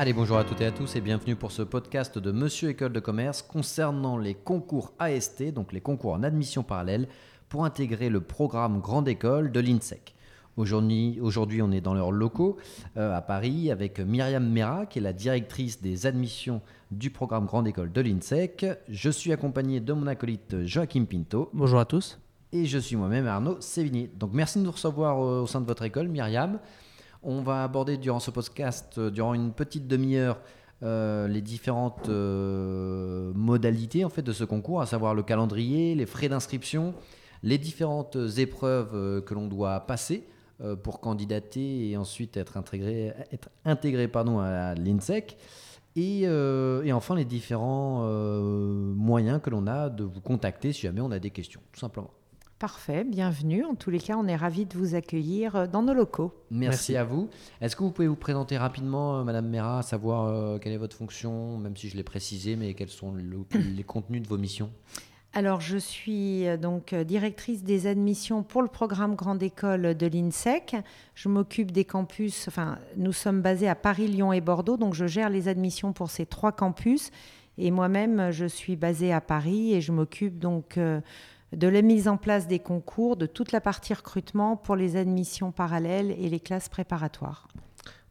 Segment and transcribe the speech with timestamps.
[0.00, 2.94] Allez, bonjour à toutes et à tous et bienvenue pour ce podcast de Monsieur École
[2.94, 7.06] de Commerce concernant les concours AST, donc les concours en admission parallèle,
[7.50, 10.14] pour intégrer le programme Grande École de l'INSEC.
[10.56, 12.56] Aujourd'hui, aujourd'hui, on est dans leurs locaux
[12.96, 17.68] euh, à Paris avec Myriam Mera, qui est la directrice des admissions du programme Grande
[17.68, 18.64] École de l'INSEC.
[18.88, 21.50] Je suis accompagné de mon acolyte Joachim Pinto.
[21.52, 22.18] Bonjour à tous.
[22.52, 24.10] Et je suis moi-même Arnaud Sévigné.
[24.18, 26.58] Donc merci de nous recevoir euh, au sein de votre école, Myriam.
[27.22, 30.40] On va aborder durant ce podcast, euh, durant une petite demi-heure,
[30.82, 36.30] euh, les différentes modalités en fait de ce concours, à savoir le calendrier, les frais
[36.30, 36.94] d'inscription,
[37.42, 40.26] les différentes épreuves que l'on doit passer
[40.82, 45.36] pour candidater et ensuite être intégré, être intégré pardon, à l'INSEC.
[45.96, 48.02] Et, et, enfin les différents
[48.94, 52.10] moyens que l'on a de vous contacter si jamais on a des questions, tout simplement.
[52.60, 53.64] Parfait, bienvenue.
[53.64, 56.34] En tous les cas, on est ravis de vous accueillir euh, dans nos locaux.
[56.50, 57.30] Merci, à vous.
[57.62, 60.94] Est-ce que vous pouvez vous présenter rapidement, euh, Madame Mera, savoir euh, quelle est votre
[60.94, 64.70] fonction, même si je l'ai précisé, mais quels sont les contenus de vos missions?
[65.32, 70.76] Alors, je suis donc directrice des admissions pour le programme Grande École de l'INSEC.
[71.14, 75.06] Je m'occupe des campus, enfin, nous sommes basés à Paris, Lyon et Bordeaux, donc je
[75.06, 77.10] gère les admissions pour ces trois campus.
[77.56, 80.78] Et moi-même, je suis basée à Paris et je m'occupe donc
[81.52, 85.52] de la mise en place des concours, de toute la partie recrutement pour les admissions
[85.52, 87.48] parallèles et les classes préparatoires.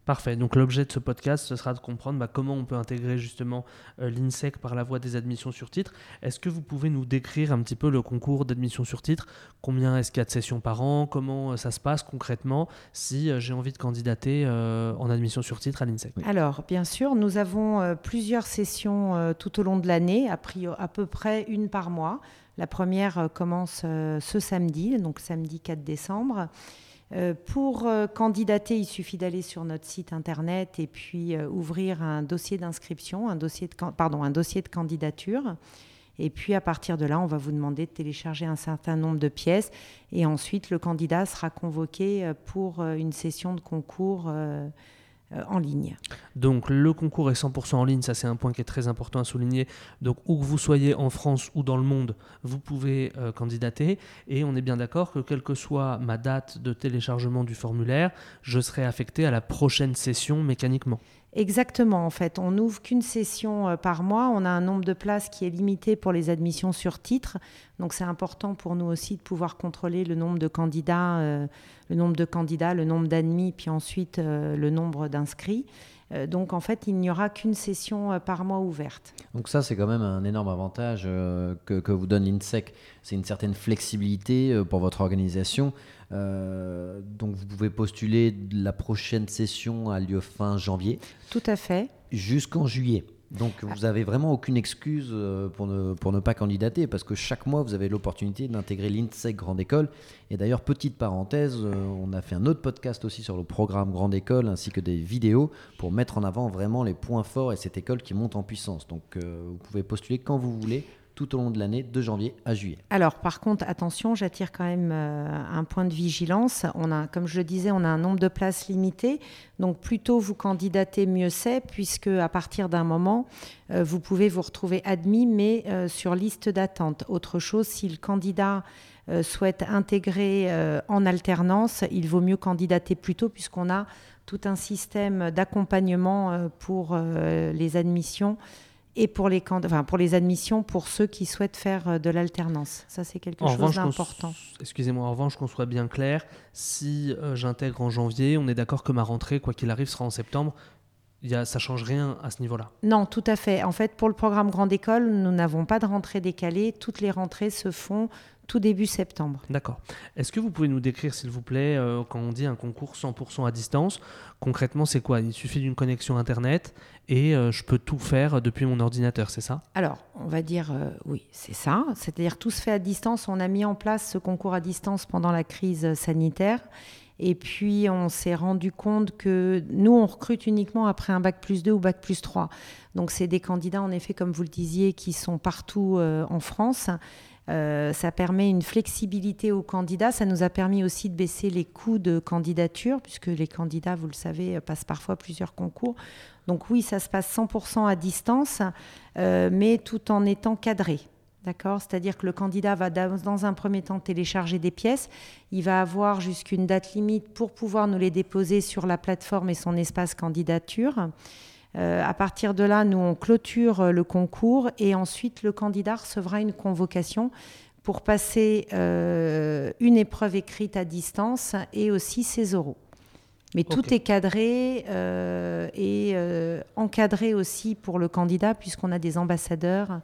[0.09, 0.36] Parfait.
[0.36, 3.64] Donc l'objet de ce podcast, ce sera de comprendre bah, comment on peut intégrer justement
[4.02, 5.94] euh, l'INSEC par la voie des admissions sur titre.
[6.23, 9.28] Est-ce que vous pouvez nous décrire un petit peu le concours d'admission sur titre?
[9.62, 11.06] Combien est-ce qu'il y a de sessions par an?
[11.06, 15.60] Comment euh, ça se passe concrètement si euh, j'ai envie de candidater en admission sur
[15.60, 16.14] titre à l'INSEC?
[16.26, 20.40] Alors, bien sûr, nous avons plusieurs sessions tout au long de l'année, à,
[20.80, 22.20] à peu près une par mois.
[22.60, 26.50] La première euh, commence euh, ce samedi, donc samedi 4 décembre.
[27.14, 32.58] Euh, pour candidater, il suffit d'aller sur notre site internet et puis ouvrir un dossier
[32.58, 35.56] d'inscription, un dossier de pardon, un dossier de candidature.
[36.20, 39.17] Et puis à partir de là, on va vous demander de télécharger un certain nombre
[39.17, 39.72] de pièces
[40.12, 44.32] et ensuite le candidat sera convoqué pour une session de concours
[45.48, 45.98] en ligne.
[46.36, 49.20] Donc le concours est 100% en ligne, ça c'est un point qui est très important
[49.20, 49.67] à souligner.
[50.02, 54.00] Donc où que vous soyez en France ou dans le monde, vous pouvez euh, candidater
[54.28, 58.12] et on est bien d'accord que quelle que soit ma date de téléchargement du formulaire,
[58.42, 61.00] je serai affecté à la prochaine session mécaniquement.
[61.34, 62.40] Exactement, en fait.
[62.40, 64.32] On n'ouvre qu'une session euh, par mois.
[64.34, 67.38] On a un nombre de places qui est limité pour les admissions sur titre.
[67.80, 71.48] Donc c'est important pour nous aussi de pouvoir contrôler le nombre de candidats, euh,
[71.89, 75.66] le nombre de candidats, le nombre d'admis, puis ensuite euh, le nombre d'inscrits.
[76.28, 79.14] Donc en fait, il n'y aura qu'une session par mois ouverte.
[79.36, 82.73] Donc ça, c'est quand même un énorme avantage euh, que, vous donne l'INSEC.
[83.04, 85.72] C'est une certaine flexibilité pour votre organisation.
[86.11, 90.99] Donc vous pouvez postuler la prochaine session à lieu fin janvier.
[91.30, 91.89] Tout à fait.
[92.11, 93.05] Jusqu'en juillet.
[93.31, 97.14] Donc vous n'avez vraiment aucune excuse euh, pour ne, pour ne pas candidater parce que
[97.14, 99.89] chaque mois vous avez l'opportunité d'intégrer l'INSEC Grande École.
[100.31, 103.91] Et d'ailleurs, petite parenthèse, euh, on a fait un autre podcast aussi sur le programme
[103.91, 107.55] Grande École ainsi que des vidéos pour mettre en avant vraiment les points forts et
[107.55, 108.87] cette école qui monte en puissance.
[108.87, 110.83] Donc euh, vous pouvez postuler quand vous voulez
[111.20, 112.78] tout au long de l'année, de janvier à juillet.
[112.90, 116.66] Alors, par contre, attention, j'attire quand même euh, un point de vigilance.
[116.76, 119.20] On a, comme je le disais, on a un nombre de places limité.
[119.60, 123.26] Donc, plus tôt vous candidatez, mieux c'est, puisque à partir d'un moment,
[123.70, 127.04] euh, vous pouvez vous retrouver admis, mais euh, sur liste d'attente.
[127.10, 128.63] Autre chose, si le candidat
[129.24, 130.51] souhaite intégrer
[130.88, 133.88] en alternance, il vaut mieux candidater plus tôt, puisqu'on a
[134.28, 138.38] tout un système d'accompagnement pour les admissions
[139.00, 142.83] et pour les, enfin, pour les admissions pour ceux qui souhaitent faire euh, de l'alternance.
[142.89, 144.33] Ça, c'est quelque chose d'important.
[144.60, 148.83] Excusez-moi, en revanche, qu'on soit bien clair, si euh, j'intègre en janvier, on est d'accord
[148.83, 150.54] que ma rentrée, quoi qu'il arrive, sera en septembre.
[151.24, 152.71] Y a, ça change rien à ce niveau-là.
[152.83, 153.63] Non, tout à fait.
[153.63, 156.74] En fait, pour le programme Grande École, nous n'avons pas de rentrée décalée.
[156.74, 158.09] Toutes les rentrées se font
[158.50, 159.40] tout début septembre.
[159.50, 159.80] D'accord.
[160.18, 162.96] Est-ce que vous pouvez nous décrire, s'il vous plaît, euh, quand on dit un concours
[162.96, 164.01] 100% à distance,
[164.40, 165.22] concrètement, c'est quoi?
[165.22, 166.74] Il suffit d'une connexion Internet
[167.07, 169.62] et euh, je peux tout faire depuis mon ordinateur, c'est ça?
[169.75, 171.86] Alors, on va dire euh, oui, c'est ça.
[171.94, 173.28] C'est-à-dire tout se fait à distance.
[173.28, 176.60] On a mis en place ce concours à distance pendant la crise sanitaire.
[177.19, 181.62] Et puis, on s'est rendu compte que nous, on recrute uniquement après un bac plus
[181.62, 182.50] 2 ou bac plus 3.
[182.96, 186.90] Donc, c'est des candidats, en effet, comme vous le disiez, qui sont partout en France.
[187.50, 190.12] Euh, ça permet une flexibilité aux candidats.
[190.12, 194.07] Ça nous a permis aussi de baisser les coûts de candidature, puisque les candidats, vous
[194.07, 195.96] le savez, passent parfois plusieurs concours.
[196.48, 198.62] Donc oui, ça se passe 100% à distance,
[199.18, 201.00] euh, mais tout en étant cadré.
[201.46, 201.80] D'accord?
[201.80, 205.10] C'est-à-dire que le candidat va dans un premier temps télécharger des pièces.
[205.51, 209.54] Il va avoir jusqu'une date limite pour pouvoir nous les déposer sur la plateforme et
[209.54, 211.10] son espace candidature.
[211.77, 215.98] Euh, à partir de là, nous, on clôture euh, le concours et ensuite le candidat
[215.98, 217.30] recevra une convocation
[217.83, 222.77] pour passer euh, une épreuve écrite à distance et aussi ses oraux.
[223.56, 229.18] Mais tout est cadré euh, et euh, encadré aussi pour le candidat puisqu'on a des
[229.18, 230.01] ambassadeurs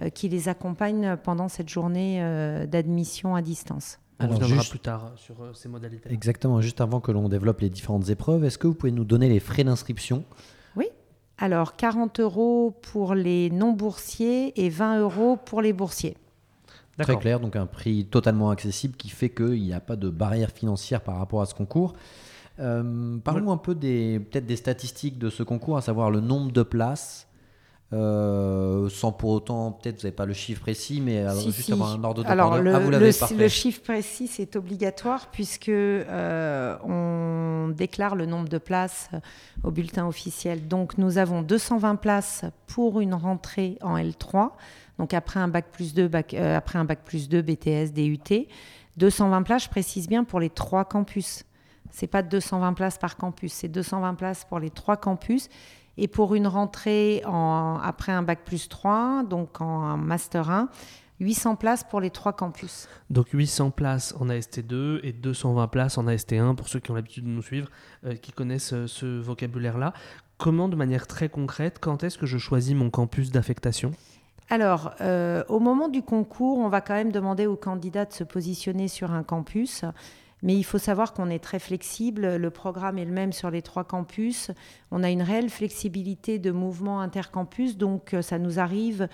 [0.00, 3.98] euh, qui les accompagnent pendant cette journée euh, d'admission à distance.
[4.20, 6.10] On Alors, reviendra juste- plus tard sur euh, ces modalités.
[6.12, 9.28] Exactement, juste avant que l'on développe les différentes épreuves, est-ce que vous pouvez nous donner
[9.28, 10.24] les frais d'inscription
[11.42, 16.16] Alors 40 euros pour les non-boursiers et 20 euros pour les boursiers.
[16.96, 20.52] Très clair, donc un prix totalement accessible qui fait qu'il n'y a pas de barrière
[20.52, 21.94] financière par rapport à ce concours.
[22.60, 26.52] Euh, Parlons un peu des peut-être des statistiques de ce concours, à savoir le nombre
[26.52, 27.26] de places,
[27.92, 31.62] euh, sans pour autant, peut-être vous n'avez pas le chiffre précis, mais alors, Si, juste
[31.66, 31.72] si.
[31.72, 36.76] avoir un ordre de Alors le, Ah, vous le- chiffre précis c'est obligatoire puisque euh,
[36.84, 39.10] on déclare le nombre de places
[39.62, 40.68] au bulletin officiel.
[40.68, 44.50] Donc nous avons 220 places pour une rentrée en L3.
[44.98, 48.46] Donc après un bac plus 2, bac, euh, après un bac plus 2 BTS, DUT,
[48.96, 51.44] 220 places, je précise bien pour les trois campus.
[51.90, 55.48] C'est pas 220 places par campus, c'est 220 places pour les trois campus.
[55.98, 60.68] Et pour une rentrée en, après un bac plus 3, donc en master 1,
[61.22, 62.88] 800 places pour les trois campus.
[63.10, 67.24] Donc 800 places en AST2 et 220 places en AST1 pour ceux qui ont l'habitude
[67.24, 67.68] de nous suivre,
[68.04, 69.92] euh, qui connaissent euh, ce vocabulaire-là.
[70.38, 73.92] Comment, de manière très concrète, quand est-ce que je choisis mon campus d'affectation?
[74.50, 78.24] Alors, euh, au moment du concours, on va quand même demander aux candidats de se
[78.24, 79.84] positionner sur un campus.
[80.42, 82.36] Mais il faut savoir qu'on est très flexible.
[82.36, 84.50] Le programme est le même sur les trois campus.
[84.90, 87.76] On a une réelle flexibilité de mouvement intercampus.
[87.76, 89.08] Donc, euh, ça nous arrive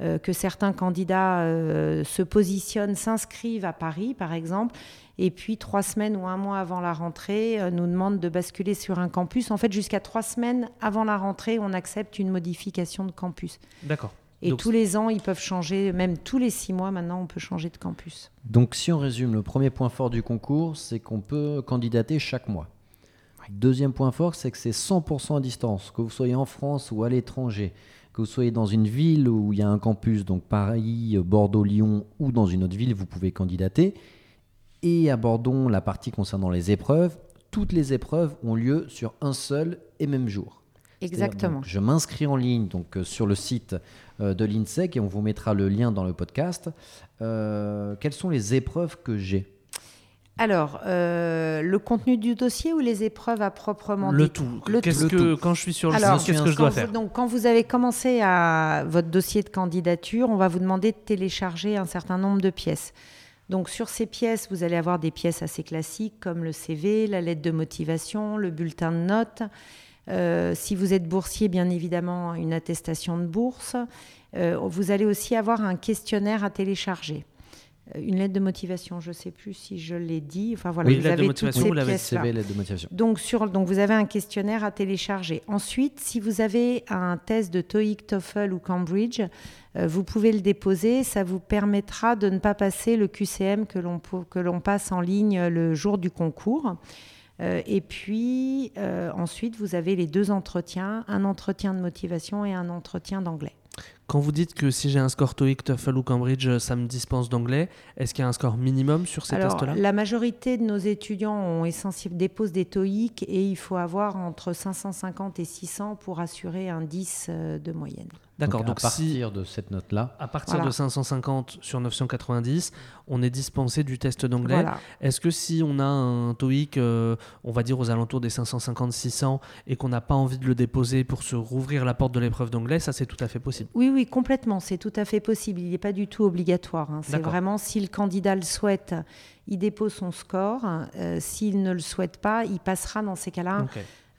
[0.00, 4.74] euh, que certains candidats euh, se positionnent, s'inscrivent à Paris, par exemple,
[5.18, 8.98] et puis trois semaines ou un mois avant la rentrée, nous demandent de basculer sur
[8.98, 9.50] un campus.
[9.50, 13.60] En fait, jusqu'à trois semaines avant la rentrée, on accepte une modification de campus.
[13.82, 14.12] D'accord.
[14.44, 17.26] Et Donc, tous les ans, ils peuvent changer, même tous les six mois maintenant, on
[17.26, 18.32] peut changer de campus.
[18.44, 22.48] Donc si on résume, le premier point fort du concours, c'est qu'on peut candidater chaque
[22.48, 22.68] mois.
[23.50, 27.04] Deuxième point fort, c'est que c'est 100% à distance, que vous soyez en France ou
[27.04, 27.72] à l'étranger,
[28.12, 31.64] que vous soyez dans une ville où il y a un campus, donc Paris, Bordeaux,
[31.64, 33.94] Lyon, ou dans une autre ville, vous pouvez candidater.
[34.82, 37.16] Et abordons la partie concernant les épreuves.
[37.50, 40.61] Toutes les épreuves ont lieu sur un seul et même jour.
[41.04, 41.56] Exactement.
[41.60, 43.76] donc, je m'inscris en ligne donc, euh, sur le site
[44.20, 46.70] euh, de l'INSEC et on vous mettra le lien dans le podcast.
[47.20, 49.48] Euh, quelles sont les épreuves que j'ai?
[50.38, 54.30] Alors, euh, le contenu du dossier ou les épreuves à proprement le dit?
[54.30, 54.62] tout.
[54.66, 55.16] Le Qu'est-ce tout.
[55.16, 56.90] que, quand je suis sur le Alors, site, qu'est-ce que je dois vous- faire?
[56.90, 60.96] donc, quand vous avez commencé à votre dossier de candidature, on va vous demander de
[60.96, 62.94] télécharger un certain nombre de pièces.
[63.50, 67.20] Donc, sur ces pièces, vous allez avoir des pièces assez classiques comme le CV, la
[67.20, 69.42] lettre de motivation, le bulletin de notes.
[70.08, 73.76] Euh, si vous êtes boursier, bien évidemment, une attestation de bourse.
[74.36, 77.24] Euh, vous allez aussi avoir un questionnaire à télécharger.
[77.94, 80.54] Euh, Une lettre de motivation, je ne sais plus si je l'ai dit.
[80.56, 82.20] Enfin voilà, Oui, vous lettre de avez motivation, toutes ces pièces-là.
[82.22, 82.88] CV, lettre de motivation.
[82.90, 85.42] Donc, sur, donc, vous avez un questionnaire à télécharger.
[85.46, 89.20] Ensuite, si vous avez un test de TOEIC, TOEFL ou Cambridge,
[89.76, 91.04] euh, vous pouvez le déposer.
[91.04, 94.90] Ça vous permettra de ne pas passer le QCM que l'on po- que l'on passe
[94.92, 96.76] en ligne le jour du concours.
[97.40, 102.52] Euh, et puis, euh, ensuite, vous avez les deux entretiens, un entretien de motivation et
[102.52, 103.54] un entretien d'anglais.
[104.08, 106.86] Quand vous dites que si j'ai un score TOEIC, TOEFL ou Cambridge, euh, ça me
[106.86, 109.74] dispense d'anglais, est-ce qu'il y a un score minimum sur ces Alors, tests-là?
[109.74, 114.52] la majorité de nos étudiants ont essentiel- déposent des TOEIC et il faut avoir entre
[114.52, 118.08] 550 et 600 pour assurer un 10 euh, de moyenne.
[118.38, 120.66] D'accord, Donc, donc, à si partir de cette note-là, à partir Voilà.
[120.66, 122.72] de 550 sur 990,
[123.06, 124.78] on est dispensé du test d'anglais, Voilà.
[125.00, 129.38] est-ce que si on a un TOEIC, euh, on va dire aux alentours des 550-600,
[129.68, 132.50] et qu'on n'a pas envie de le déposer pour se rouvrir la porte de l'épreuve
[132.50, 133.68] d'anglais, ça c'est tout à fait possible?
[133.74, 134.60] Oui, oui, complètement.
[134.60, 135.60] C'est tout à fait possible.
[135.60, 136.90] Il n'est pas du tout obligatoire.
[136.90, 137.00] hein.
[137.04, 138.94] C'est vraiment si le candidat le souhaite,
[139.46, 140.60] il dépose son score.
[140.96, 143.66] Euh, S'il ne le souhaite pas, il passera dans ces cas-là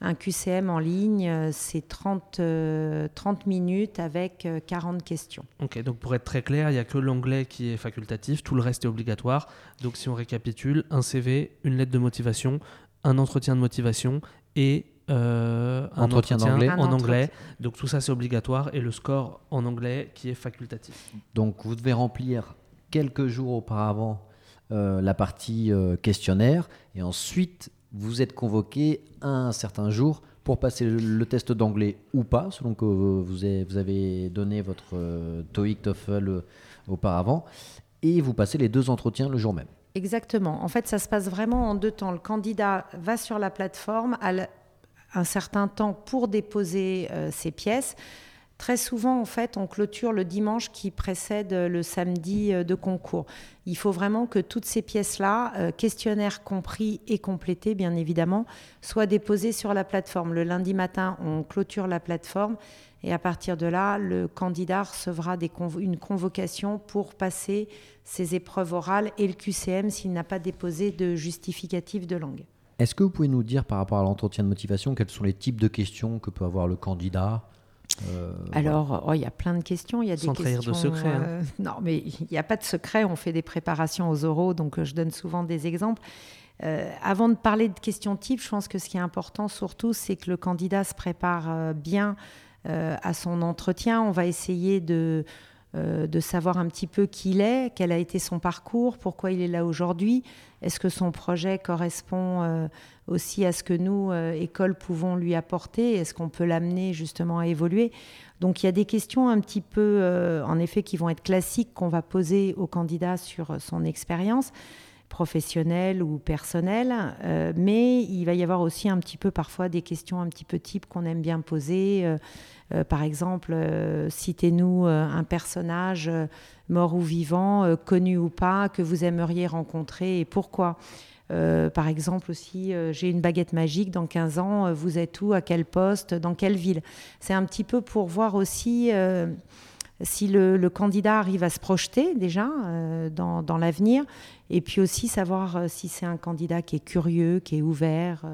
[0.02, 1.28] un QCM en ligne.
[1.30, 5.46] Euh, C'est 30, euh, 30 minutes avec euh, 40 questions.
[5.62, 8.56] Ok, donc pour être très clair, il n'y a que l'anglais qui est facultatif, tout
[8.56, 9.48] le reste est obligatoire.
[9.82, 12.60] Donc si on récapitule, un CV, une lettre de motivation,
[13.06, 14.22] un entretien de motivation
[14.56, 16.68] et euh, un Entretien entretien, d'anglais.
[16.70, 16.98] Un en entretien.
[17.06, 17.32] anglais.
[17.60, 21.12] Donc tout ça c'est obligatoire et le score en anglais qui est facultatif.
[21.34, 22.56] donc vous devez remplir
[22.90, 24.22] quelques jours auparavant
[24.72, 30.86] euh, la partie euh, questionnaire et ensuite vous êtes convoqué un certain jour pour passer
[30.86, 34.96] le, le test d'anglais ou pas, selon que vous avez, vous avez donné votre
[35.54, 36.44] TOEIC, TOEFL
[36.88, 37.46] auparavant,
[38.02, 39.68] et vous passez les deux entretiens le jour même.
[39.96, 40.64] Exactement.
[40.64, 42.12] En fait, ça se passe vraiment en deux temps.
[42.12, 44.18] Le candidat va sur la plateforme.
[45.14, 47.96] Un certain temps pour déposer ces pièces.
[48.60, 53.26] Très souvent, en fait, on clôture le dimanche qui précède le samedi de concours.
[53.66, 58.46] Il faut vraiment que toutes ces pièces-là, questionnaires compris et complétés, bien évidemment,
[58.82, 60.34] soient déposées sur la plateforme.
[60.34, 62.56] Le lundi matin, on clôture la plateforme
[63.02, 65.36] et à partir de là, le candidat recevra
[65.78, 67.68] une convocation pour passer
[68.06, 72.46] ses épreuves orales et le QCM s'il n'a pas déposé de justificatif de langue.
[72.80, 75.34] Est-ce que vous pouvez nous dire par rapport à l'entretien de motivation, quels sont les
[75.34, 77.44] types de questions que peut avoir le candidat
[78.10, 80.02] euh, Alors, oh, il y a plein de questions.
[80.02, 80.72] Il y a Sans des questions.
[80.72, 81.10] de secret.
[81.10, 81.24] Hein.
[81.24, 83.04] Euh, non, mais il n'y a pas de secret.
[83.04, 86.02] On fait des préparations aux oraux, donc euh, je donne souvent des exemples.
[87.02, 90.16] avant de parler de questions types, je pense que ce qui est important surtout, c'est
[90.16, 92.16] que le candidat se prépare bien
[92.70, 94.02] euh, à son entretien.
[94.02, 95.26] On va essayer de,
[95.76, 99.32] euh, de savoir un petit peu qui il est, quel a été son parcours, pourquoi
[99.32, 100.24] il est là aujourd'hui.
[100.62, 102.68] Est-ce que son projet correspond euh,
[103.08, 105.96] aussi à ce que nous, école, pouvons lui apporter?
[105.96, 107.92] Est-ce qu'on peut l'amener justement à évoluer?
[108.40, 111.74] Donc il y a des questions un petit peu, en effet, qui vont être classiques
[111.74, 114.52] qu'on va poser au candidat sur son expérience
[115.14, 116.92] professionnelle ou personnelle,
[117.56, 120.58] mais il va y avoir aussi un petit peu parfois des questions un petit peu
[120.58, 122.18] types qu'on aime bien poser.
[122.74, 126.10] Euh, par exemple, euh, citez-nous euh, un personnage
[126.70, 130.78] mort ou vivant, connu ou pas, que vous aimeriez rencontrer et pourquoi.
[131.30, 135.66] par exemple aussi, j'ai une baguette magique, dans 15 ans, vous êtes où, à quel
[135.66, 136.82] poste, dans quelle ville
[137.20, 138.92] C'est un petit peu pour voir aussi
[140.04, 142.50] si le, candidat arrive à se projeter déjà
[143.12, 144.04] dans, dans l'avenir,
[144.50, 148.26] et puis aussi savoir si c'est un candidat qui est curieux, qui est ouvert.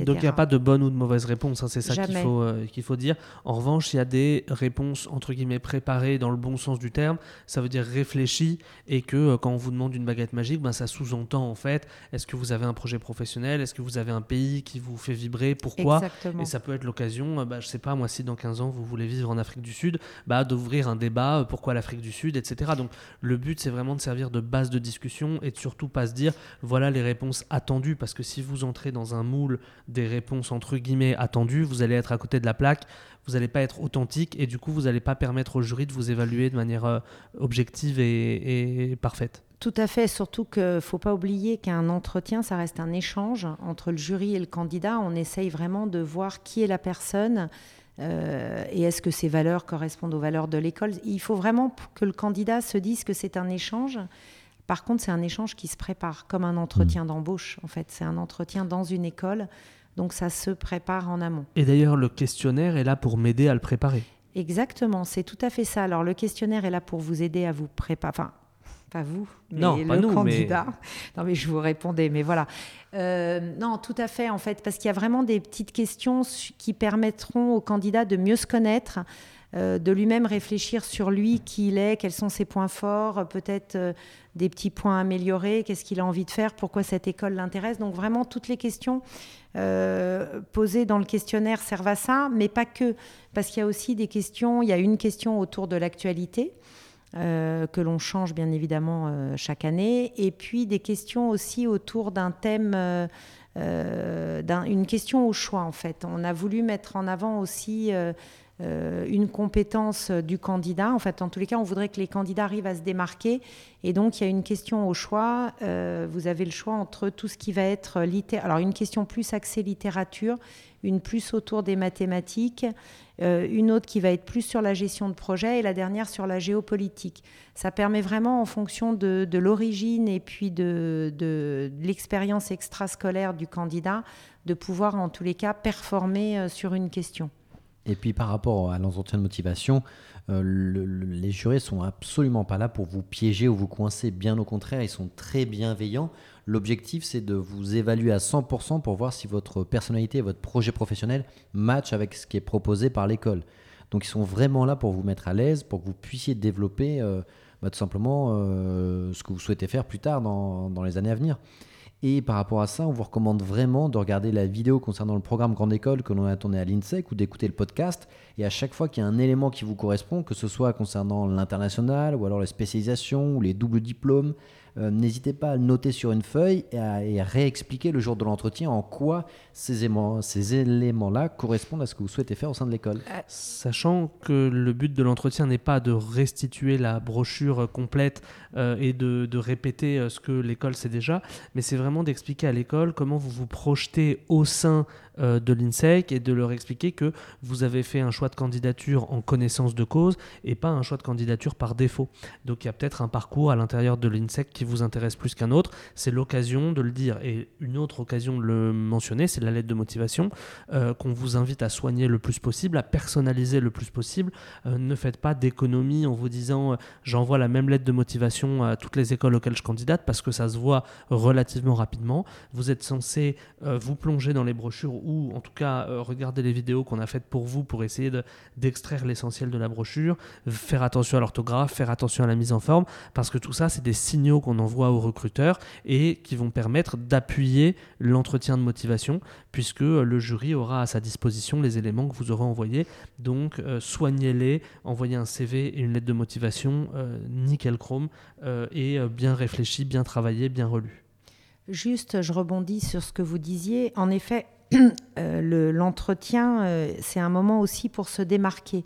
[0.00, 2.16] Donc il n'y a pas de bonne ou de mauvaise réponse, hein, c'est ça qu'il
[2.16, 3.16] faut, euh, qu'il faut dire.
[3.44, 6.90] En revanche, il y a des réponses entre guillemets préparées dans le bon sens du
[6.90, 10.62] terme, ça veut dire réfléchies, et que euh, quand on vous demande une baguette magique,
[10.62, 13.98] ben, ça sous-entend en fait, est-ce que vous avez un projet professionnel, est-ce que vous
[13.98, 16.00] avez un pays qui vous fait vibrer, pourquoi?
[16.40, 18.70] Et ça peut être l'occasion, euh, bah, je sais pas, moi si dans 15 ans
[18.70, 22.36] vous voulez vivre en Afrique du Sud, bah, d'ouvrir un débat, pourquoi l'Afrique du Sud,
[22.36, 22.72] etc.
[22.76, 26.06] Donc le but c'est vraiment de servir de base de discussion et de surtout pas
[26.06, 30.06] se dire, voilà les réponses attendues, parce que si vous entrez dans un moule des
[30.06, 32.84] réponses entre guillemets attendues, vous allez être à côté de la plaque,
[33.26, 35.92] vous n'allez pas être authentique et du coup vous n'allez pas permettre au jury de
[35.92, 37.00] vous évaluer de manière euh,
[37.38, 39.42] objective et, parfaite.
[39.60, 43.46] Tout à fait, surtout qu'il ne faut pas oublier qu'un entretien, ça reste un échange
[43.62, 44.98] entre le jury et le candidat.
[44.98, 47.48] On essaye vraiment de voir qui est la personne,
[48.00, 52.04] euh, et est-ce que ces valeurs correspondent aux valeurs de l'école Il faut vraiment que
[52.04, 53.98] le candidat se dise que c'est un échange
[54.66, 57.08] par contre, c'est un échange qui se prépare comme un entretien mmh.
[57.08, 57.58] d'embauche.
[57.62, 59.48] En fait, c'est un entretien dans une école,
[59.96, 61.44] donc ça se prépare en amont.
[61.56, 64.02] Et d'ailleurs, le questionnaire est là pour m'aider à le préparer.
[64.34, 65.84] Exactement, c'est tout à fait ça.
[65.84, 68.10] Alors, le questionnaire est là pour vous aider à vous préparer.
[68.10, 68.32] Enfin,
[68.90, 70.66] pas vous, mais non, le pas nous, candidat.
[71.16, 72.46] Non, mais je vous répondais, mais voilà.
[72.94, 76.22] Euh, non, tout à fait, en fait, parce qu'il y a vraiment des petites questions
[76.58, 79.00] qui permettront au candidat de mieux se connaître,
[79.54, 83.92] de lui-même réfléchir sur lui, qui il est, quels sont ses points forts, peut-être euh,
[84.34, 87.78] des petits points améliorés, qu'est-ce qu'il a envie de faire, pourquoi cette école l'intéresse.
[87.78, 89.00] Donc vraiment, toutes les questions
[89.56, 92.96] euh, posées dans le questionnaire servent à ça, mais pas que,
[93.32, 96.52] parce qu'il y a aussi des questions, il y a une question autour de l'actualité.
[97.14, 102.74] que l'on change bien évidemment chaque année, et puis des questions aussi autour d'un thème,
[103.56, 106.04] une question au choix en fait.
[106.04, 108.12] On a voulu mettre en avant aussi euh,
[108.60, 110.92] une compétence du candidat.
[110.92, 113.40] En fait, en tous les cas, on voudrait que les candidats arrivent à se démarquer.
[113.84, 115.52] Et donc, il y a une question au choix.
[115.60, 118.46] Euh, vous avez le choix entre tout ce qui va être littérature.
[118.46, 120.36] Alors, une question plus axée littérature,
[120.82, 122.64] une plus autour des mathématiques,
[123.20, 126.08] euh, une autre qui va être plus sur la gestion de projet et la dernière
[126.08, 127.22] sur la géopolitique.
[127.54, 134.02] Ça permet vraiment, en fonction de, l'origine et puis de, de l'expérience extrascolaire du candidat,
[134.46, 137.28] de pouvoir, en tous les cas, performer sur une question.
[137.86, 139.82] Et puis par rapport à l'entretien de motivation,
[140.30, 144.10] euh, les jurés sont absolument pas là pour vous piéger ou vous coincer.
[144.10, 146.10] Bien au contraire, ils sont très bienveillants.
[146.46, 150.72] L'objectif, c'est de vous évaluer à 100% pour voir si votre personnalité et votre projet
[150.72, 153.42] professionnel matchent avec ce qui est proposé par l'école.
[153.90, 157.00] Donc ils sont vraiment là pour vous mettre à l'aise, pour que vous puissiez développer
[157.00, 157.20] euh,
[157.62, 161.10] bah, tout simplement euh, ce que vous souhaitez faire plus tard dans, dans les années
[161.10, 161.38] à venir.
[162.06, 165.22] Et par rapport à ça, on vous recommande vraiment de regarder la vidéo concernant le
[165.22, 168.10] programme Grande École que l'on a tourné à l'INSEC ou d'écouter le podcast.
[168.36, 170.74] Et à chaque fois qu'il y a un élément qui vous correspond, que ce soit
[170.74, 174.34] concernant l'international ou alors les spécialisations ou les doubles diplômes,
[174.76, 178.24] euh, n'hésitez pas à le noter sur une feuille et à, réexpliquer le jour de
[178.24, 179.88] l'entretien en quoi ces,
[180.20, 182.98] ces éléments-là correspondent à ce que vous souhaitez faire au sein de l'école.
[183.10, 188.22] Euh, sachant que le but de l'entretien n'est pas de restituer la brochure complète
[188.56, 191.22] euh, et de, de, répéter ce que l'école sait déjà,
[191.54, 194.86] mais c'est vraiment d'expliquer à l'école comment vous vous projetez au sein
[195.20, 199.12] euh, de l'INSEC et de leur expliquer que vous avez fait un choix de candidature
[199.12, 202.08] en connaissance de cause et pas un choix de candidature par défaut.
[202.44, 205.36] Donc il y a peut-être un parcours à l'intérieur de l'INSEC qui vous intéresse plus
[205.36, 205.70] qu'un autre.
[205.94, 207.18] C'est l'occasion de le dire.
[207.22, 210.30] Et une autre occasion de le mentionner, c'est la lettre de motivation
[210.72, 214.32] euh, qu'on vous invite à soigner le plus possible, à personnaliser le plus possible.
[214.66, 218.76] Euh, ne faites pas d'économie en vous disant j'envoie la même lettre de motivation à
[218.76, 222.24] toutes les écoles auxquelles je candidate parce que ça se voit relativement rapidement.
[222.52, 226.52] Vous êtes censé vous plonger dans les brochures ou en tout cas euh, regarder les
[226.52, 228.10] vidéos qu'on a faites pour vous pour essayer
[228.56, 230.16] d'extraire l'essentiel de la brochure,
[230.48, 233.68] faire attention à l'orthographe, faire attention à la mise en forme, parce que tout ça,
[233.68, 239.20] c'est des signaux qu'on envoie aux recruteurs et qui vont permettre d'appuyer l'entretien de motivation,
[239.52, 242.86] puisque le jury aura à sa disposition les éléments que vous aurez envoyés.
[243.18, 248.08] Donc, euh, soignez-les, envoyez un CV et une lettre de motivation euh, nickel chrome
[248.72, 251.04] et bien réfléchi, bien travaillé, bien relu.
[251.68, 253.92] Juste, je rebondis sur ce que vous disiez.
[253.96, 254.53] En effet, euh,
[255.16, 258.84] l'entretien, euh, c'est un moment aussi pour se démarquer.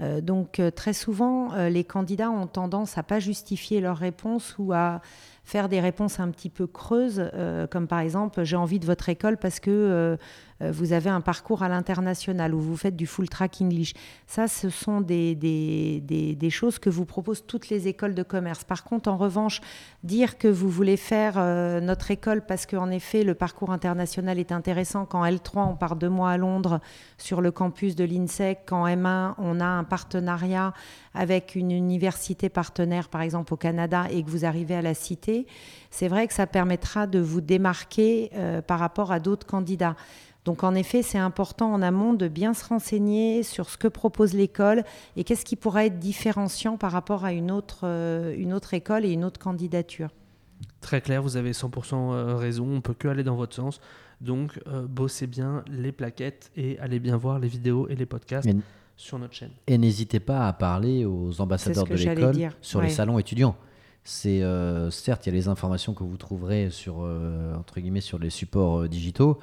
[0.00, 5.00] Euh, donc très souvent, les candidats ont tendance à pas justifier leurs réponses ou à
[5.44, 7.30] faire des réponses un petit peu creuses,
[7.70, 10.16] comme par exemple j'ai envie de votre école parce que
[10.62, 13.94] euh, vous avez un parcours à l'international où vous faites du full track English.
[14.26, 18.64] Ça, ce sont des, des, des, choses que vous proposent toutes les écoles de commerce.
[18.64, 19.60] Par contre, en revanche,
[20.02, 24.52] dire que vous voulez faire euh, notre école parce qu'en effet, le parcours international est
[24.52, 25.06] intéressant.
[25.06, 26.80] Quand L3, on part deux mois à Londres
[27.18, 28.60] sur le campus de l'INSEC.
[28.66, 30.72] Quand M1, on a un partenariat
[31.14, 35.33] avec une université partenaire, par exemple au Canada, et que vous arrivez à la cité,
[35.90, 39.96] c'est vrai que ça permettra de vous démarquer euh, par rapport à d'autres candidats.
[40.44, 44.34] Donc en effet, c'est important en amont de bien se renseigner sur ce que propose
[44.34, 44.84] l'école
[45.16, 49.04] et qu'est-ce qui pourrait être différenciant par rapport à une autre, euh, une autre école
[49.04, 50.10] et une autre candidature.
[50.80, 53.80] Très clair, vous avez 100% euh, raison, on peut que aller dans votre sens.
[54.20, 58.48] Donc euh, bossez bien les plaquettes et allez bien voir les vidéos et les podcasts.
[58.96, 59.50] sur notre chaîne.
[59.66, 63.56] Et n'hésitez pas à parler aux ambassadeurs de l'école sur les salons étudiants.
[64.04, 64.42] C'est
[64.90, 66.98] certes, il y a les informations que vous trouverez sur
[67.58, 69.40] entre guillemets sur les supports digitaux,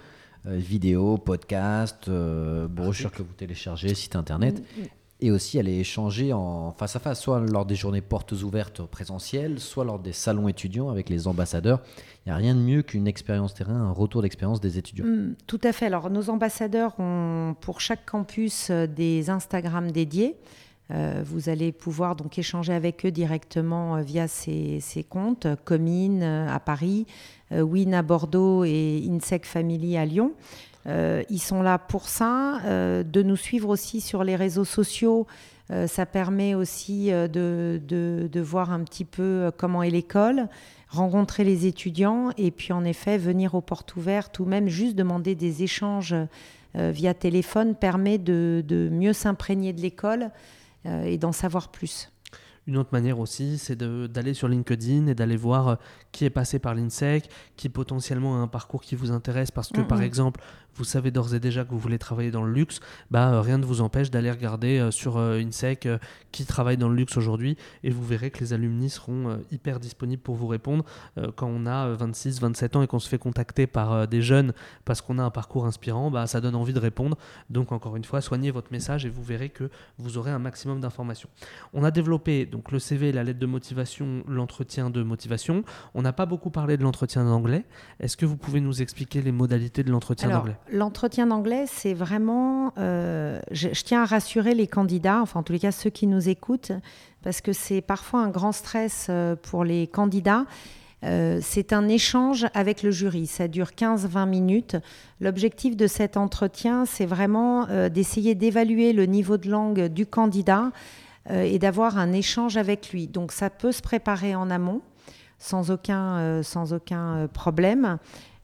[0.48, 4.60] euh, vidéos, podcasts, euh, brochures que vous téléchargez, site internet.
[4.60, 4.86] Mm, mm.
[5.24, 9.60] Et aussi aller échanger en face à face, soit lors des journées portes ouvertes présentielles,
[9.60, 11.80] soit lors des salons étudiants avec les ambassadeurs.
[12.26, 15.06] Il n'y a rien de mieux qu'une expérience terrain, un retour d'expérience des étudiants.
[15.06, 15.86] Mm, tout à fait.
[15.86, 20.38] Alors, nos ambassadeurs ont pour chaque campus euh, des Instagram dédiés.
[21.24, 27.06] Vous allez pouvoir donc échanger avec eux directement via ces, comptes, Comine à Paris,
[27.54, 30.34] euh, Win à Bordeaux et Insect Family à Lyon.
[30.88, 35.28] Euh, ils sont là pour ça, euh, de nous suivre aussi sur les réseaux sociaux.
[35.88, 40.50] ça permet aussi de, voir un petit peu comment est l'école,
[40.90, 45.34] rencontrer les étudiants et puis en effet venir aux portes ouvertes ou même juste demander
[45.34, 46.14] des échanges
[46.76, 50.32] via téléphone permet de mieux s'imprégner de l'école
[50.86, 52.12] et d'en savoir plus.
[52.68, 55.80] Une autre manière aussi, c'est d'aller sur LinkedIn et d'aller voir
[56.12, 59.82] qui est passé par l'INSEC, qui potentiellement a un parcours qui vous intéresse parce que,
[59.82, 60.42] par exemple,
[60.76, 62.80] vous savez d'ores et déjà que vous voulez travailler dans le luxe,
[63.10, 65.88] bah, euh, rien ne vous empêche d'aller regarder euh, sur euh, INSEC
[66.32, 70.22] qui travaille dans le luxe aujourd'hui et vous verrez que les alumni seront hyper disponibles
[70.22, 70.86] pour vous répondre.
[71.36, 74.54] quand on a 26, 27 ans et qu'on se fait contacter par des jeunes
[74.86, 77.18] parce qu'on a un parcours inspirant, bah, ça donne envie de répondre.
[77.50, 80.80] Donc, encore une fois, soignez votre message et vous verrez que vous aurez un maximum
[80.80, 81.30] d'informations.
[81.74, 85.64] On a développé donc le CV, la lettre de motivation, l'entretien de motivation.
[85.94, 87.66] On n'a pas beaucoup parlé de l'entretien d'anglais.
[88.00, 90.58] Est-ce que vous pouvez nous expliquer les modalités de l'entretien d'anglais?
[90.70, 92.74] L'entretien d'anglais, c'est vraiment.
[92.78, 96.30] Euh, je, tiens à rassurer les candidats, enfin en tous les cas ceux qui nous
[96.30, 96.72] écoutent,
[97.24, 100.46] parce que c'est parfois un grand stress euh, pour les candidats.
[101.04, 103.28] Euh, c'est un échange avec le jury.
[103.28, 104.78] Ça dure 15-20 minutes.
[105.20, 110.72] L'objectif de cet entretien, c'est vraiment d'essayer d'évaluer le niveau de langue du candidat
[111.30, 113.08] et d'avoir un échange avec lui.
[113.08, 114.82] Donc ça peut se préparer en amont
[115.40, 117.98] sans aucun, sans aucun problème.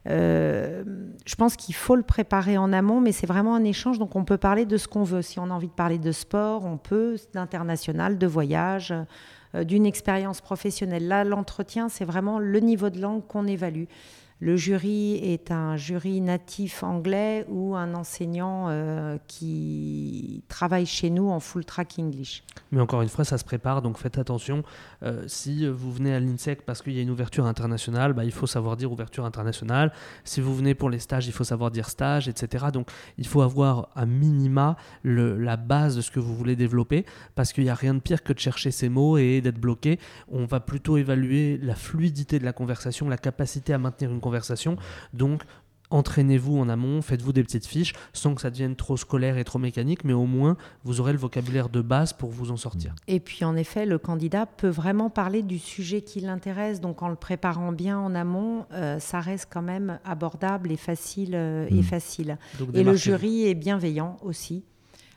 [0.06, 0.84] Euh,
[1.26, 4.24] je pense qu'il faut le préparer en amont, mais c'est vraiment un échange, donc on
[4.24, 5.22] peut parler de ce qu'on veut.
[5.22, 8.94] Si on a envie de parler de sport, on peut, d'international, de voyage,
[9.54, 11.08] euh, d'une expérience professionnelle.
[11.08, 13.84] Là, l'entretien, c'est vraiment le niveau de langue qu'on évalue.
[14.40, 21.28] Le jury est un jury natif anglais ou un enseignant euh, qui travaille chez nous
[21.28, 22.44] en full track English.
[22.70, 24.62] Mais encore une fois, ça se prépare, donc faites attention.
[25.02, 28.30] Euh, si vous venez à l'INSEC parce qu'il y a une ouverture internationale, bah, il
[28.30, 29.92] faut savoir dire ouverture internationale.
[30.22, 32.66] Si vous venez pour les stages, il faut savoir dire stage, etc.
[32.72, 37.52] Donc il faut avoir à minima la base de ce que vous voulez développer parce
[37.52, 39.98] qu'il n'y a rien de pire que de chercher ces mots et d'être bloqué.
[40.30, 44.27] On va plutôt évaluer la fluidité de la conversation, la capacité à maintenir une conversation.
[45.12, 45.42] Donc,
[45.90, 49.58] entraînez-vous en amont, faites-vous des petites fiches, sans que ça devienne trop scolaire et trop
[49.58, 52.94] mécanique, mais au moins vous aurez le vocabulaire de base pour vous en sortir.
[53.06, 57.08] Et puis en effet, le candidat peut vraiment parler du sujet qui l'intéresse, donc en
[57.08, 61.34] le préparant bien en amont, euh, ça reste quand même abordable et facile.
[61.34, 61.82] euh, et Mm.
[61.82, 62.38] facile.
[62.58, 64.64] Donc, Et le jury est bienveillant aussi.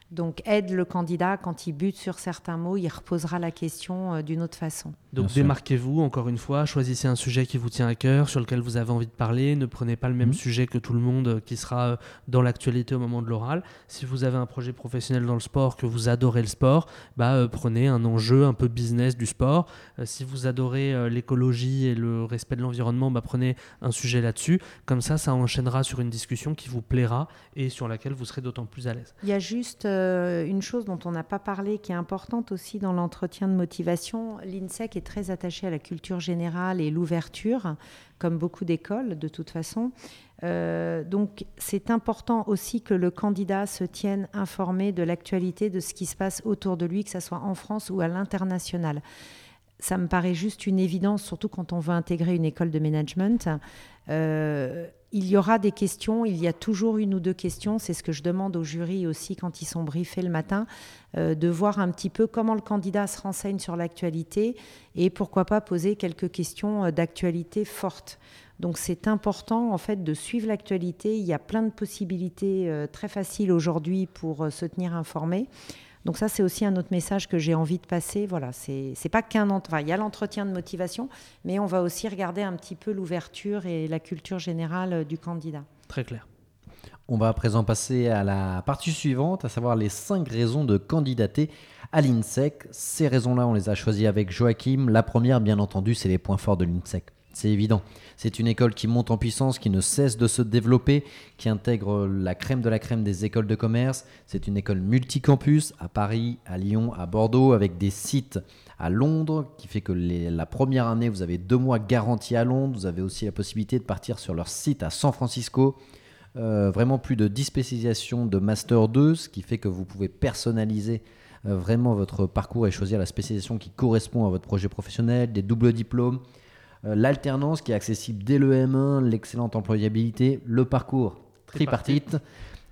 [0.10, 4.22] Donc aide le candidat quand il bute sur certains mots, il reposera la question euh,
[4.22, 4.94] d'une autre façon.
[5.14, 8.62] Donc démarquez-vous encore une fois, choisissez un sujet qui vous tient à cœur, sur lequel
[8.62, 10.34] vous avez envie de parler, ne prenez pas le même Mhm.
[10.34, 11.96] sujet que tout le monde euh, qui sera euh,
[12.30, 13.62] dans l'actualité au moment de l'oral.
[13.90, 17.34] Si vous avez un projet professionnel dans le sport, que vous adorez le sport, bah,
[17.34, 19.68] euh, prenez un enjeu un peu business du sport.
[20.00, 24.22] Euh, si vous adorez euh, l'écologie et le respect de l'environnement, bah, prenez un sujet
[24.22, 24.62] là-dessus.
[24.86, 28.42] Comme ça, ça enchaînera sur une discussion qui vous plaira et sur laquelle vous serez
[28.42, 29.14] d'autant plus à l'aise.
[29.24, 32.52] Il y a juste euh, une chose dont on n'a pas parlé qui est importante
[32.54, 34.38] aussi dans l'entretien de motivation.
[34.46, 37.76] L'INSEC très attaché à la culture générale et l'ouverture,
[38.20, 39.92] comme beaucoup d'écoles de toute façon.
[40.44, 45.94] Euh, donc c'est important aussi que le candidat se tienne informé de l'actualité, de ce
[45.94, 49.02] qui se passe autour de lui, que ce soit en France ou à l'international.
[49.80, 53.50] Ça me paraît juste une évidence, surtout quand on veut intégrer une école de management.
[54.10, 57.94] Euh, il y aura des questions, il y a toujours une ou deux questions, c'est
[57.94, 60.66] ce que je demande au jury aussi quand ils sont briefés le matin,
[61.18, 64.56] euh, de voir un petit peu comment le candidat se renseigne sur l'actualité
[64.96, 68.20] et pourquoi pas poser quelques questions euh, d'actualité fortes.
[68.60, 72.88] Donc c'est important en fait de suivre l'actualité, il y a plein de possibilités euh,
[72.88, 75.48] très faciles aujourd'hui pour se tenir informé.
[76.06, 78.26] Donc ça, c'est aussi un autre message que j'ai envie de passer.
[78.26, 81.10] Voilà, c'est pas qu'un enfin, il y a l'entretien de motivation,
[81.46, 85.18] mais on va aussi regarder un petit peu l'ouverture et la culture générale euh, du
[85.18, 85.64] candidat.
[85.88, 86.28] Très clair.
[87.08, 90.78] On va à présent passer à la partie suivante, à savoir les 5 raisons de
[90.78, 91.50] candidater
[91.92, 92.68] à l'INSEC.
[92.72, 94.88] Ces raisons-là, on les a choisies avec Joachim.
[94.90, 97.12] La première, bien entendu, c'est les points forts de l'INSEC.
[97.34, 97.82] C'est évident.
[98.18, 101.04] C'est une école qui monte en puissance, qui ne cesse de se développer,
[101.38, 104.06] qui intègre la crème de la crème des écoles de commerce.
[104.26, 108.40] C'est une école multicampus à Paris, à Lyon, à Bordeaux, avec des sites
[108.78, 112.74] à Londres, qui fait que la première année, vous avez deux mois garantis à Londres.
[112.76, 115.78] Vous avez aussi la possibilité de partir sur leur site à San Francisco.
[116.38, 120.08] Euh, vraiment plus de 10 spécialisations de Master 2, ce qui fait que vous pouvez
[120.08, 121.02] personnaliser
[121.46, 125.42] euh, vraiment votre parcours et choisir la spécialisation qui correspond à votre projet professionnel, des
[125.42, 126.20] doubles diplômes,
[126.84, 132.18] l'alternance qui est accessible dès le M1, l'excellente employabilité, le parcours tripartite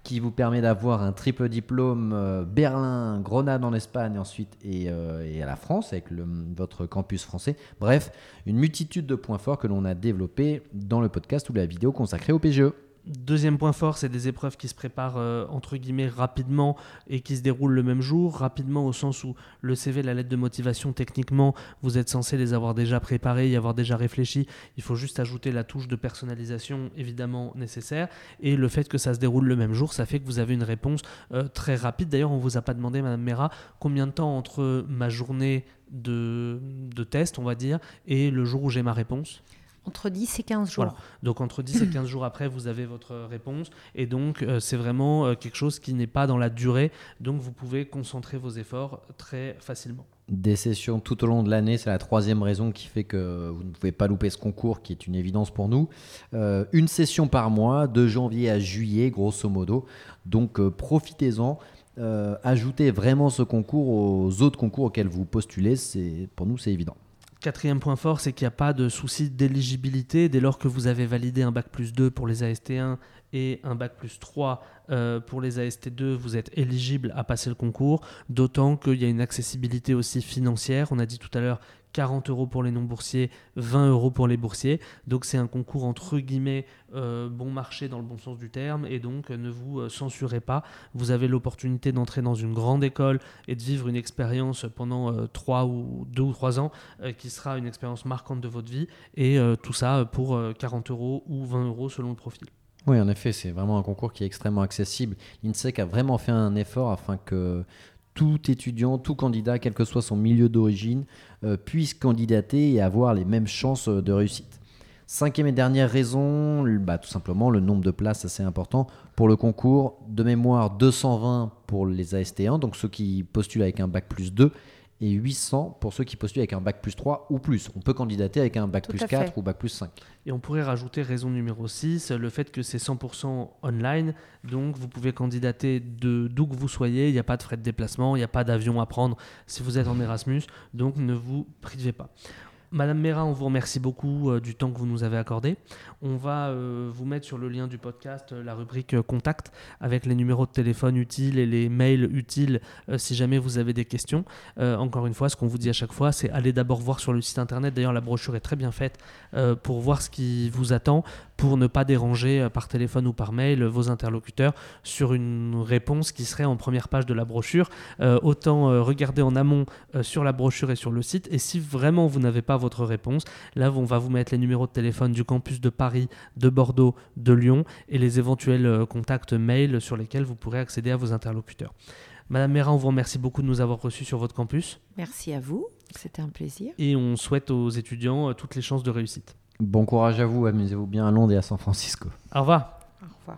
[0.04, 5.30] qui vous permet d'avoir un triple diplôme euh, Berlin, Grenade en Espagne ensuite et, euh,
[5.30, 7.58] et à la France avec le- votre campus français.
[7.82, 8.12] Bref,
[8.46, 11.92] une multitude de points forts que l'on a développés dans le podcast ou la vidéo
[11.92, 12.40] consacrée au.
[12.40, 12.72] PGE.
[13.10, 17.38] Deuxième point fort, c'est des épreuves qui se préparent euh, entre guillemets rapidement et qui
[17.38, 18.36] se déroulent le même jour.
[18.38, 22.54] Rapidement au sens où le CV, la lettre de motivation, techniquement, vous êtes censé les
[22.54, 24.46] avoir déjà préparés, y avoir déjà réfléchi.
[24.78, 28.10] Il faut juste ajouter la touche de personnalisation évidemment nécessaire.
[28.42, 30.54] Et le fait que ça se déroule le même jour, ça fait que vous avez
[30.54, 31.02] une réponse
[31.34, 32.10] euh, très rapide.
[32.10, 36.60] D'ailleurs, on vous a pas demandé, Madame Mera, combien de temps entre ma journée de,
[36.62, 39.42] de test, on va dire, et le jour où j'ai ma réponse?
[39.86, 40.86] Entre 10 et 15 jours.
[40.86, 40.98] Voilà.
[41.24, 43.70] Donc entre 10 et 15 jours après, vous avez votre réponse.
[43.96, 46.92] Et donc euh, c'est vraiment euh, quelque chose qui n'est pas dans la durée.
[47.20, 50.06] Donc vous pouvez concentrer vos efforts très facilement.
[50.30, 53.64] Des sessions tout au long de l'année, c'est la troisième raison qui fait que vous
[53.64, 55.90] ne pouvez pas louper ce concours, qui est une évidence pour nous.
[56.36, 59.86] Euh, une session par mois, de janvier à juillet, grosso modo.
[60.28, 61.58] Donc euh, profitez-en.
[61.98, 65.76] Euh, ajoutez vraiment ce concours aux autres concours auxquels vous postulez.
[65.76, 66.96] C'est pour nous, c'est évident.
[67.42, 70.88] Quatrième point fort, c'est qu'il n'y a pas de souci d'éligibilité dès lors que vous
[70.88, 72.98] avez validé un bac plus 2 pour les AST1
[73.32, 77.56] et un bac plus 3 euh, pour les AST2, vous êtes éligible à passer le
[77.56, 80.90] concours, d'autant qu'il y a une accessibilité aussi financière.
[80.92, 81.62] On a dit tout à l'heure
[81.94, 84.80] 40 euros pour les non-boursiers, 20 euros pour les boursiers.
[85.08, 88.86] Donc c'est un concours entre guillemets euh, bon marché dans le bon sens du terme
[88.86, 90.64] et donc euh, ne vous euh, censurez pas.
[90.94, 95.66] Vous avez l'opportunité d'entrer dans une grande école et de vivre une expérience pendant 3
[95.66, 96.72] ou 2 ou 3 ans
[97.18, 101.24] qui sera une expérience marquante de votre vie et tout ça pour euh, 40 euros
[101.28, 102.48] ou 20 euros selon le profil.
[102.88, 105.16] Oui, en effet, c'est vraiment un concours qui est extrêmement accessible.
[105.44, 107.64] L'INSEC a vraiment fait un effort afin que
[108.20, 111.06] tout étudiant, tout candidat, quel que soit son milieu d'origine,
[111.46, 114.60] euh, puisse candidater et avoir les mêmes chances euh, de réussite.
[115.08, 119.38] Cinquième et dernière raison, bah, tout simplement le nombre de places assez important pour le
[119.38, 120.00] concours.
[120.10, 124.52] De mémoire, 220 pour les AST1, donc ceux qui postulent avec un bac plus 2,
[125.02, 127.70] et 800 pour ceux qui postulent avec un bac plus 3 ou plus.
[127.76, 129.40] On peut candidater avec un bac Tout plus à 4 fait.
[129.40, 129.90] ou bac plus 5.
[130.26, 134.88] Et on pourrait rajouter raison numéro 6, le fait que c'est 100% online, donc vous
[134.88, 138.16] pouvez candidater de d'où que vous soyez, il n'y a pas de frais de déplacement,
[138.16, 141.48] il n'y a pas d'avion à prendre si vous êtes en Erasmus, donc ne vous
[141.62, 142.10] privez pas.
[142.72, 145.58] Madame Méra, on vous remercie beaucoup euh, du temps que vous nous avez accordé.
[146.04, 150.06] On va euh, vous mettre sur le lien du podcast euh, la rubrique contact avec
[150.06, 152.62] les numéros de téléphone utiles et les mails utiles
[152.98, 154.24] si jamais vous avez des questions.
[154.58, 157.14] Encore une fois, ce qu'on vous dit à chaque fois, c'est aller d'abord voir sur
[157.14, 157.74] le site internet.
[157.74, 158.98] D'ailleurs, la brochure est très bien faite
[159.64, 161.04] pour voir ce qui vous attend,
[161.40, 165.56] pour ne pas déranger euh, par téléphone ou par mail euh, vos interlocuteurs sur une
[165.66, 167.70] réponse qui serait en première page de la brochure.
[168.02, 171.30] Euh, autant euh, regarder en amont euh, sur la brochure et sur le site.
[171.32, 173.24] Et si vraiment vous n'avez pas votre réponse,
[173.56, 176.94] là on va vous mettre les numéros de téléphone du campus de Paris, de Bordeaux,
[177.16, 181.74] de Lyon et les éventuels contacts mail sur lesquels vous pourrez accéder à vos interlocuteurs.
[182.28, 185.40] Madame Méra, on vous remercie beaucoup de nous avoir reçus sur votre campus Merci à
[185.40, 186.74] vous, c'était un plaisir.
[186.78, 189.36] et on souhaite aux étudiants toutes les chances de réussite.
[189.62, 192.08] Bon courage à vous, amusez-vous bien à Londres et à San Francisco.
[192.34, 192.80] Au revoir.
[193.02, 193.38] Au revoir.